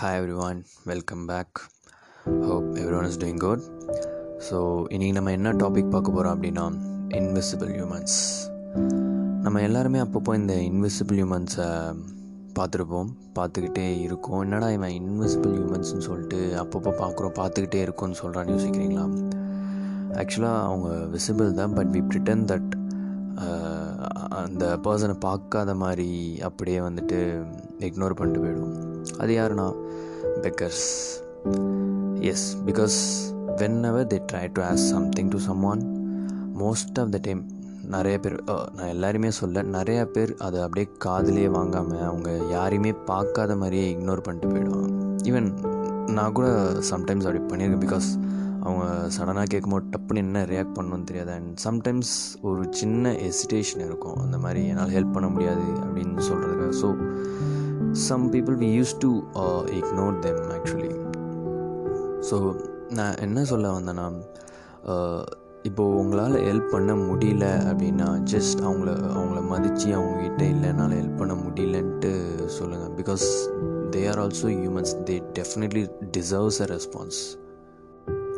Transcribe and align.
Hi 0.00 0.20
everyone 0.38 0.64
welcome 0.84 1.26
back 1.26 1.60
hope 2.24 2.66
everyone 2.96 3.04
is 3.04 3.18
doing 3.18 3.36
good 3.36 3.62
so 4.50 4.54
இன்றைக்கி 4.88 5.12
நம்ம 5.12 5.30
என்ன 5.30 5.52
topic 5.52 5.90
பார்க்க 5.90 6.12
போகிறோம் 6.12 6.34
அப்படின்னா 6.34 6.64
இன்விசிபிள் 7.08 7.70
ஹியூமன்ஸ் 7.70 8.16
நம்ம 9.42 9.62
எல்லாருமே 9.62 9.98
அப்பப்போ 9.98 10.34
இந்த 10.34 10.54
இன்விசிபிள் 10.54 11.16
ஹியூமன்ஸை 11.16 11.68
பார்த்துருப்போம் 12.58 13.08
பார்த்துக்கிட்டே 13.34 14.00
இருக்கோம். 14.00 14.40
என்னடா 14.40 14.70
இவன் 14.70 14.90
இன்விசிபிள் 14.90 15.54
ஹியூமன்ஸ்னு 15.54 15.98
சொல்லிட்டு 15.98 16.56
அப்பப்போ 16.62 16.92
பார்க்குறோம் 16.98 17.36
பார்த்துக்கிட்டே 17.36 17.74
இருக்கும்னு 17.74 18.20
சொல்கிறான்னு 18.22 18.54
யோசிக்கிறீங்களா? 18.56 19.06
ஆக்சுவலாக 20.12 20.62
அவங்க 20.62 20.88
விசிபிள் 20.88 21.52
தான் 21.52 21.72
பட் 21.72 21.88
வி 21.88 22.08
பிரிட்டன் 22.08 22.44
தட் 22.44 22.72
அந்த 24.28 24.78
பர்சனை 24.82 25.20
பார்க்காத 25.20 25.74
மாதிரி 25.74 26.38
அப்படியே 26.40 26.78
வந்துட்டு 26.78 27.46
இக்னோர் 27.78 28.14
பண்ணிட்டு 28.14 28.44
போயிடும் 28.44 28.85
அது 29.22 29.32
யாருன்னா? 29.40 29.68
Beggars 30.44 30.86
yes 32.32 32.46
because 32.66 32.96
whenever 33.90 34.08
they 34.12 34.18
try 34.32 34.46
to 34.56 34.62
ask 34.62 34.86
something 34.94 35.30
to 35.34 35.40
someone 35.72 35.82
most 36.62 36.98
of 37.02 37.12
the 37.14 37.20
time 37.26 37.42
நிறைய 37.94 38.16
பேர் 38.18 38.36
நான் 38.76 38.92
எல்லாருமே 38.94 39.30
சொல்ல 39.40 39.62
நிறையா 39.76 40.04
பேர் 40.14 40.32
அதை 40.46 40.58
அப்படியே 40.60 40.86
காதலே 41.04 41.44
வாங்காமல் 41.56 42.06
அவங்க 42.10 42.30
யாரையுமே 42.50 42.92
பார்க்காத 43.10 43.56
மாதிரியே 43.56 43.84
இக்னோர் 43.94 44.24
பண்ணிட்டு 44.26 44.48
போயிடுவாங்க. 44.52 44.88
ஈவன் 45.28 45.50
நான் 46.16 46.34
கூட 46.38 46.48
சம்டைம்ஸ் 46.90 47.26
அப்படி 47.28 47.42
பண்ணியிருக்கேன் 47.50 47.84
பிகாஸ் 47.86 48.08
அவங்க 48.62 48.84
சடனாக 49.16 49.46
கேட்கும்போது 49.52 49.86
டப்புன்னு 49.92 50.22
என்ன 50.24 50.42
ரியாக்ட் 50.52 50.76
பண்ணணும்னு 50.76 51.08
தெரியாது. 51.10 51.32
அண்ட் 51.38 51.52
சம்டைம்ஸ் 51.66 52.14
ஒரு 52.48 52.62
சின்ன 52.70 53.12
எசிடேஷன் 53.28 53.84
இருக்கும். 53.88 54.18
அந்த 54.24 54.38
மாதிரி 54.44 54.62
என்னால் 54.72 54.94
ஹெல்ப் 54.96 55.14
பண்ண 55.16 55.28
முடியாது 55.28 55.66
அப்படின்னு 55.84 56.26
சொல்கிறதுக்கு 56.30 56.68
so 56.82 56.88
some 58.06 58.26
people 58.32 58.56
we 58.56 58.68
use 58.78 58.94
to 58.98 59.10
ignore 59.80 60.20
them 60.20 60.42
actually 60.50 60.92
so 62.30 62.38
நான் 62.90 63.18
என்ன 63.18 63.44
சொல்ல 63.44 63.66
வந்தேன்னா 63.70 64.06
uh, 64.92 65.22
இப்போது 65.64 65.94
உங்களால் 65.94 66.36
ஹெல்ப் 66.46 66.68
பண்ண 66.72 66.92
முடியல 67.06 67.44
அப்படின்னா 67.70 68.08
ஜஸ்ட் 68.32 68.60
அவங்கள 68.62 68.90
அவங்கள 69.14 69.40
மதித்து 69.42 69.88
அவங்கக்கிட்ட 69.92 70.42
இல்லை 70.48 70.68
என்னால் 70.68 70.94
ஹெல்ப் 70.98 71.18
பண்ண 71.18 71.34
முடியலன்ட்டு 71.36 72.12
சொல்லுங்கள் 72.46 72.92
because 72.94 73.24
they 73.90 74.02
are 74.08 74.20
also 74.20 74.48
humans 74.54 74.94
they 75.08 75.16
definitely 75.34 75.84
deserves 76.12 76.60
a 76.62 76.68
response 76.74 77.20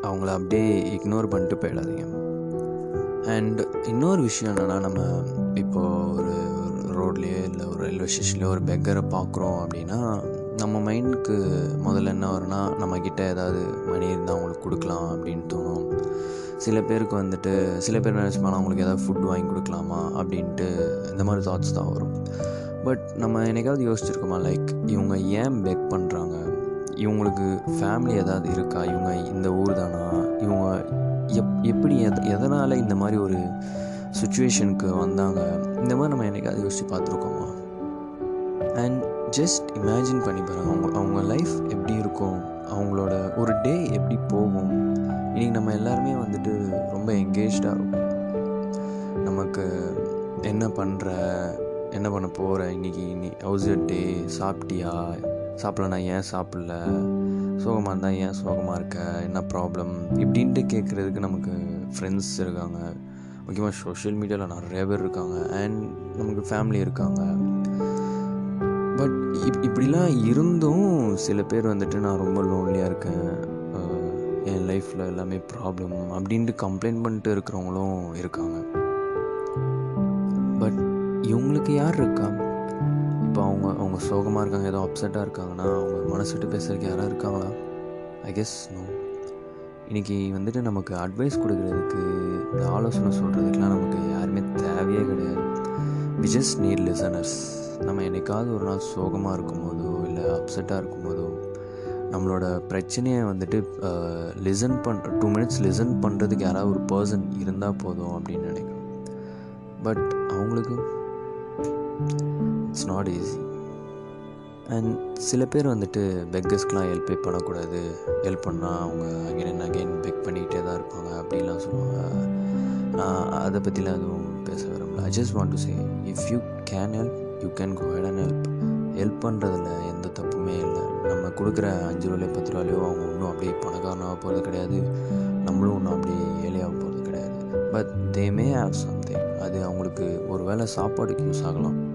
அவங்கள 0.02 0.28
அப்படியே 0.30 0.70
இக்னோர் 0.96 1.28
பண்ணிட்டு 1.28 1.56
போயிடாதீங்க. 1.56 2.04
அண்ட் 3.28 3.60
இன்னொரு 3.86 4.20
விஷயம் 4.22 4.52
என்னென்னா 4.52 4.78
நம்ம 4.80 5.00
இப்போது 5.54 6.12
ஒரு 6.16 6.34
ரோட்லேயோ 6.98 7.42
இல்லை 7.42 7.66
ஒரு 7.66 7.78
ரயில்வே 7.78 8.08
ஸ்டேஷன்லேயோ 8.14 8.46
ஒரு 8.46 8.60
பெக்கரை 8.66 9.02
பார்க்குறோம் 9.10 9.58
அப்படின்னா 9.64 10.00
நம்ம 10.56 10.92
மைண்டுக்கு 10.92 11.36
முதல்ல 11.86 12.06
என்ன 12.06 12.30
வரும்னா 12.30 12.60
நம்மக்கிட்ட 12.80 13.20
ஏதாவது 13.20 13.60
மணி 13.86 14.06
இருந்தால் 14.06 14.34
அவங்களுக்கு 14.34 14.62
கொடுக்கலாம் 14.62 15.06
அப்படின்னு 15.10 15.44
தோணும். 15.52 15.86
சில 16.56 16.80
பேருக்கு 16.80 17.16
வந்துட்டு 17.22 17.76
சில 17.76 18.00
பேர் 18.00 18.16
நினச்சிப்பாங்க 18.16 18.56
அவங்களுக்கு 18.58 18.84
ஏதாவது 18.84 19.02
ஃபுட் 19.04 19.24
வாங்கி 19.24 19.46
கொடுக்கலாமா 19.48 20.00
அப்படின்ட்டு 20.20 20.66
இந்த 21.10 21.24
மாதிரி 21.24 21.50
தாட்ஸ் 21.50 21.74
தான் 21.74 21.92
வரும். 21.92 22.14
பட் 22.84 23.10
நம்ம 23.16 23.42
என்னைக்காவது 23.42 23.84
யோசிச்சிருக்கோமா? 23.90 24.38
லைக் 24.48 24.68
இவங்க 24.86 25.16
ஏன் 25.16 25.62
பெக் 25.62 25.86
பண்ணுறாங்க 25.88 26.36
இவங்களுக்கு 26.94 27.46
ஃபேமிலி 27.80 28.10
ஏதாவது 28.10 28.50
இருக்கா? 28.50 28.84
இவங்க 28.84 29.16
இந்த 29.16 29.54
ஊர் 29.54 29.72
தானா? 29.72 30.06
இவங்க 30.38 30.84
எப் 31.26 31.54
எப்படி 31.62 32.00
எத் 32.00 32.24
எதனால் 32.24 32.70
இந்த 32.70 32.94
மாதிரி 32.94 33.16
ஒரு 33.16 33.38
சுச்சுவேஷனுக்கு 34.10 34.98
வந்தாங்க. 34.98 35.40
இந்த 35.82 35.96
மாதிரி 35.96 36.16
நம்ம 36.16 36.24
என்னைக்காவது 36.24 36.62
யோசித்து 36.62 36.96
பார்த்துருக்கோமா? 36.96 37.46
அண்ட் 38.74 39.04
ஜஸ்ட் 39.36 39.68
இமேஜின் 39.74 40.24
பண்ணி 40.24 40.40
பாருங்கள் 40.40 40.64
அவங்க 40.64 40.98
அவங்க 40.98 41.20
லைஃப் 41.20 41.54
எப்படி 41.68 41.94
இருக்கும்? 41.94 42.38
அவங்களோட 42.74 43.36
ஒரு 43.36 43.60
டே 43.62 43.90
எப்படி 43.90 44.18
போகும்? 44.28 44.96
இன்றைக்கி 45.34 45.50
நம்ம 45.50 45.72
எல்லாருமே 45.72 46.12
வந்துட்டு 46.12 46.52
ரொம்ப 46.90 47.12
என்கேஜாக 47.12 47.74
இருக்கும். 47.74 48.06
நமக்கு 49.24 49.94
என்ன 50.42 50.66
பண்ணுற 50.66 51.10
என்ன 51.90 52.10
பண்ண 52.10 52.28
போகிற 52.28 52.66
இன்றைக்கி 52.66 53.02
இன்னி 53.14 53.42
ஹவுஸ் 53.42 53.68
டே 53.86 54.24
சாப்பிட்டியா? 54.40 54.94
சாப்பிட்லனா 55.62 55.96
ஏன் 55.96 56.28
சாப்பிடல? 56.32 56.72
சோகமாக 57.56 57.88
இருந்தால் 57.88 58.14
ஏன் 58.14 58.32
சோகமாக 58.32 58.78
இருக்க? 58.78 58.98
என்ன 59.22 59.40
ப்ராப்ளம் 59.40 59.94
இப்படின்ட்டு 60.14 60.62
கேட்குறதுக்கு 60.72 61.18
நமக்கு 61.18 61.50
ஃப்ரெண்ட்ஸ் 61.98 62.34
இருக்காங்க. 62.38 62.78
முக்கியமாக 63.48 63.76
சோஷியல் 63.82 64.16
மீடியாவில் 64.18 64.50
நிறைய 64.54 64.86
பேர் 64.86 65.02
இருக்காங்க. 65.04 65.36
அண்ட் 65.60 65.84
நமக்கு 66.16 66.42
ஃபேமிலி 66.48 66.80
இருக்காங்க. 66.86 67.20
பட் 68.96 69.14
இப் 69.46 69.60
இப்படிலாம் 69.66 70.24
இருந்தும் 70.24 71.16
சில 71.16 71.42
பேர் 71.42 71.66
வந்துட்டு 71.66 71.96
நான் 71.96 72.20
ரொம்ப 72.24 72.40
லோன்லியாக 72.42 72.90
இருக்கேன். 72.90 73.30
என் 74.50 74.66
லைஃப்பில் 74.68 75.06
எல்லாமே 75.06 75.38
ப்ராப்ளம் 75.52 75.96
அப்படின்ட்டு 76.18 76.54
கம்ப்ளைண்ட் 76.62 77.02
பண்ணிட்டு 77.02 77.34
இருக்கிறவங்களும் 77.34 78.14
இருக்காங்க. 78.14 78.58
பட் 80.58 80.78
இவங்களுக்கு 81.30 81.70
யார் 81.70 81.98
இருக்கா? 82.02 82.28
இப்போ 83.24 83.42
அவங்க 83.48 83.68
அவங்க 83.82 83.98
சோகமாக 84.10 84.44
இருக்காங்க 84.44 84.68
ஏதோ 84.72 84.80
அப்செட்டாக 84.86 85.26
இருக்காங்கன்னா 85.26 85.68
அவங்க 85.78 85.98
மனசு 86.08 86.36
பேசுகிறதுக்கு 86.36 86.88
யாராக 86.88 86.88
யாராவது 86.88 87.12
இருக்காங்களா? 87.12 87.50
ஐ 88.24 88.32
கெஸ் 88.32 88.56
நோ 88.74 88.82
இன்றைக்கி 89.90 90.16
வந்துட்டு 90.34 90.60
நமக்கு 90.60 90.92
அட்வைஸ் 90.94 91.36
கொடுக்குறதுக்கு 91.42 92.00
இந்த 92.52 92.64
ஆலோசனை 92.68 93.10
சொல்கிறதுக்கெலாம் 93.18 93.72
நமக்கு 93.74 93.98
யாருமே 94.10 94.40
தேவையே 94.56 95.02
கிடையாது. 95.10 95.44
வி 96.22 96.28
ஜஸ்ட் 96.34 96.56
நீட் 96.64 96.82
லிசனர்ஸ் 96.88 97.36
நம்ம 97.86 98.02
என்றைக்காவது 98.02 98.50
ஒரு 98.54 98.64
நாள் 98.64 98.82
சோகமாக 98.90 99.36
இருக்கும்போதோ 99.36 99.92
இல்லை 100.08 100.24
அப்செட்டாக 100.34 100.80
இருக்கும்போதோ 100.80 101.26
நம்மளோட 102.12 102.44
பிரச்சனையை 102.72 103.22
வந்துட்டு 103.22 103.60
லிசன் 104.48 104.76
பண்ணுற 104.88 105.14
டூ 105.18 105.30
மினிட்ஸ் 105.36 105.62
லிசன் 105.68 105.96
பண்ணுறதுக்கு 106.04 106.46
யாராவது 106.48 106.72
ஒரு 106.74 106.82
பர்சன் 106.92 107.26
இருந்தால் 107.40 107.80
போதும் 107.84 108.14
அப்படின்னு 108.18 108.46
நினைக்கிறோம். 108.52 108.86
பட் 109.82 110.04
அவங்களுக்கு 110.34 110.76
இட்ஸ் 112.68 112.88
நாட் 112.92 113.10
ஈஸி 113.18 113.38
அண்ட் 114.68 115.16
சில 115.16 115.44
பேர் 115.46 115.66
வந்துட்டு 115.66 116.02
பெக்கர்ஸ்க்கெலாம் 116.32 116.88
ஹெல்ப்பே 116.90 117.14
பண்ணக்கூடாது. 117.14 117.90
ஹெல்ப் 118.22 118.46
பண்ணால் 118.46 118.78
அவங்க 118.78 119.04
அகைன் 119.30 119.60
அண்ட் 119.60 119.76
அகைன் 119.76 120.00
பெக் 120.00 120.24
பண்ணிக்கிட்டே 120.24 120.62
தான் 120.64 120.78
இருப்பாங்க. 120.80 121.10
அப்படின்லாம் 121.20 121.56
சொல்லுவாங்க. 121.56 122.26
நான் 122.94 123.30
அதை 123.30 123.60
பற்றிலாம் 123.60 123.98
எதுவும் 124.00 124.42
பேச 124.44 124.66
விரும்பல. 124.66 125.02
I 125.02 125.10
just 125.18 125.36
want 125.36 125.48
to 125.48 125.56
say 125.56 125.74
if 126.04 126.30
you 126.30 126.38
can 126.70 126.94
help 126.98 127.42
you 127.42 127.48
can 127.48 127.74
go 127.74 127.84
ahead 127.94 128.04
and 128.04 128.18
help 128.18 128.56
help 128.98 129.24
பண்ணுறதுல 129.24 129.68
எந்த 129.88 130.08
தப்புமே 130.20 130.54
இல்லை. 130.58 130.82
நம்ம 131.04 131.28
கொடுக்குற 131.28 131.86
அஞ்சு 131.86 132.08
ரூபாயோ 132.08 132.26
பத்து 132.26 132.50
ரூபாயோ 132.50 132.76
அவங்க 132.76 133.04
ஒன்றும் 133.04 133.28
அப்படியே 133.28 133.52
பணக்காரனாக 133.52 134.14
போகிறது 134.14 134.40
கிடையாது. 134.40 134.80
நம்மளும் 135.44 135.74
ஒன்றும் 135.74 135.92
அப்படியே 135.92 136.18
ஏழையாக 136.44 136.72
போகிறது 136.72 137.02
கிடையாது. 137.02 137.44
But 137.72 137.86
they 138.12 138.32
may 138.32 138.54
have 138.54 138.70
something 138.70 139.38
அது 139.40 139.64
அவங்களுக்கு 139.64 140.24
ஒரு 140.28 140.44
வேளை 140.44 140.66
சாப்பாடுக்கு 140.76 141.28
யூஸ் 141.30 141.44
ஆகலாம். 141.44 141.87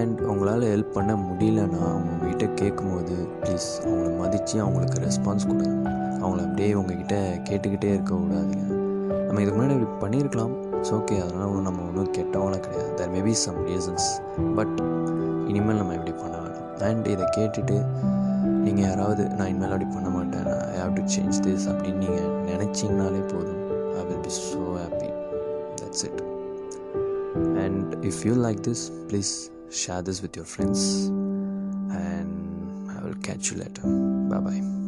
அண்ட் 0.00 0.18
அவங்களால 0.28 0.68
ஹெல்ப் 0.72 0.96
பண்ண 0.96 1.12
முடியலன்னா 1.28 1.82
அவங்கக்கிட்ட 1.90 2.24
உங்ககிட்ட 2.26 2.46
கேட்கும்போது 2.60 3.16
ப்ளீஸ் 3.42 3.68
அவங்கள 3.84 4.08
மதித்து 4.22 4.56
அவங்களுக்கு 4.64 4.98
ரெஸ்பான்ஸ் 5.06 5.46
கொடுங்க 5.50 5.74
அவங்கள 6.20 6.40
அப்படியே 6.46 6.72
உங்ககிட்ட 6.80 7.16
கேட்டுக்கிட்டே 7.48 7.90
இருக்கக்கூடாதுங்க 7.94 8.64
நம்ம 9.26 9.40
இதுக்கு 9.42 9.58
முன்னாடி 9.58 9.76
இப்படி 9.76 9.98
பண்ணியிருக்கலாம். 10.04 10.52
இட்ஸ் 10.76 10.92
ஓகே 10.98 11.16
அதனால் 11.24 11.48
ஒன்றும் 11.48 11.66
நம்ம 11.68 11.82
ஒன்றும் 11.88 12.10
கெட்டவங்களாம் 12.18 12.64
கிடையாது. 12.66 12.90
There 12.98 13.12
maybe 13.16 13.32
some 13.44 13.58
reasons 13.70 14.08
but 14.58 14.76
இனிமேல் 15.50 15.80
நம்ம 15.80 15.94
இப்படி 15.98 16.14
பண்ண 16.22 16.36
வேண்டாம் 16.44 16.84
அண்ட் 16.88 17.08
இதை 17.14 17.26
கேட்டுட்டு 17.38 17.76
நீங்கள் 18.64 18.86
யாராவது 18.88 19.24
நான் 19.36 19.50
இனிமேல் 19.52 19.74
அப்படி 19.74 19.88
பண்ண 19.96 20.08
மாட்டேன். 20.16 20.48
I 20.72 20.78
have 20.82 20.94
to 20.98 21.04
change 21.16 21.36
this 21.46 21.66
அப்படின்னு 21.72 22.02
நீங்கள் 22.04 22.32
நினச்சிங்கனாலே 22.50 23.22
போதும். 23.34 23.60
I 24.00 24.04
will 24.08 24.24
be 24.28 24.32
so 24.38 24.62
happy 24.82 25.10
that's 25.80 26.04
it 26.08 26.22
and 27.64 27.92
if 28.10 28.22
you 28.28 28.34
like 28.46 28.62
this 28.68 28.84
please 29.10 29.34
share 29.70 30.02
this 30.02 30.22
with 30.22 30.36
your 30.36 30.44
friends 30.44 31.06
and 31.06 32.90
I 32.90 33.04
will 33.04 33.14
catch 33.16 33.50
you 33.50 33.58
later. 33.58 33.82
Bye 33.82 34.38
bye. 34.38 34.85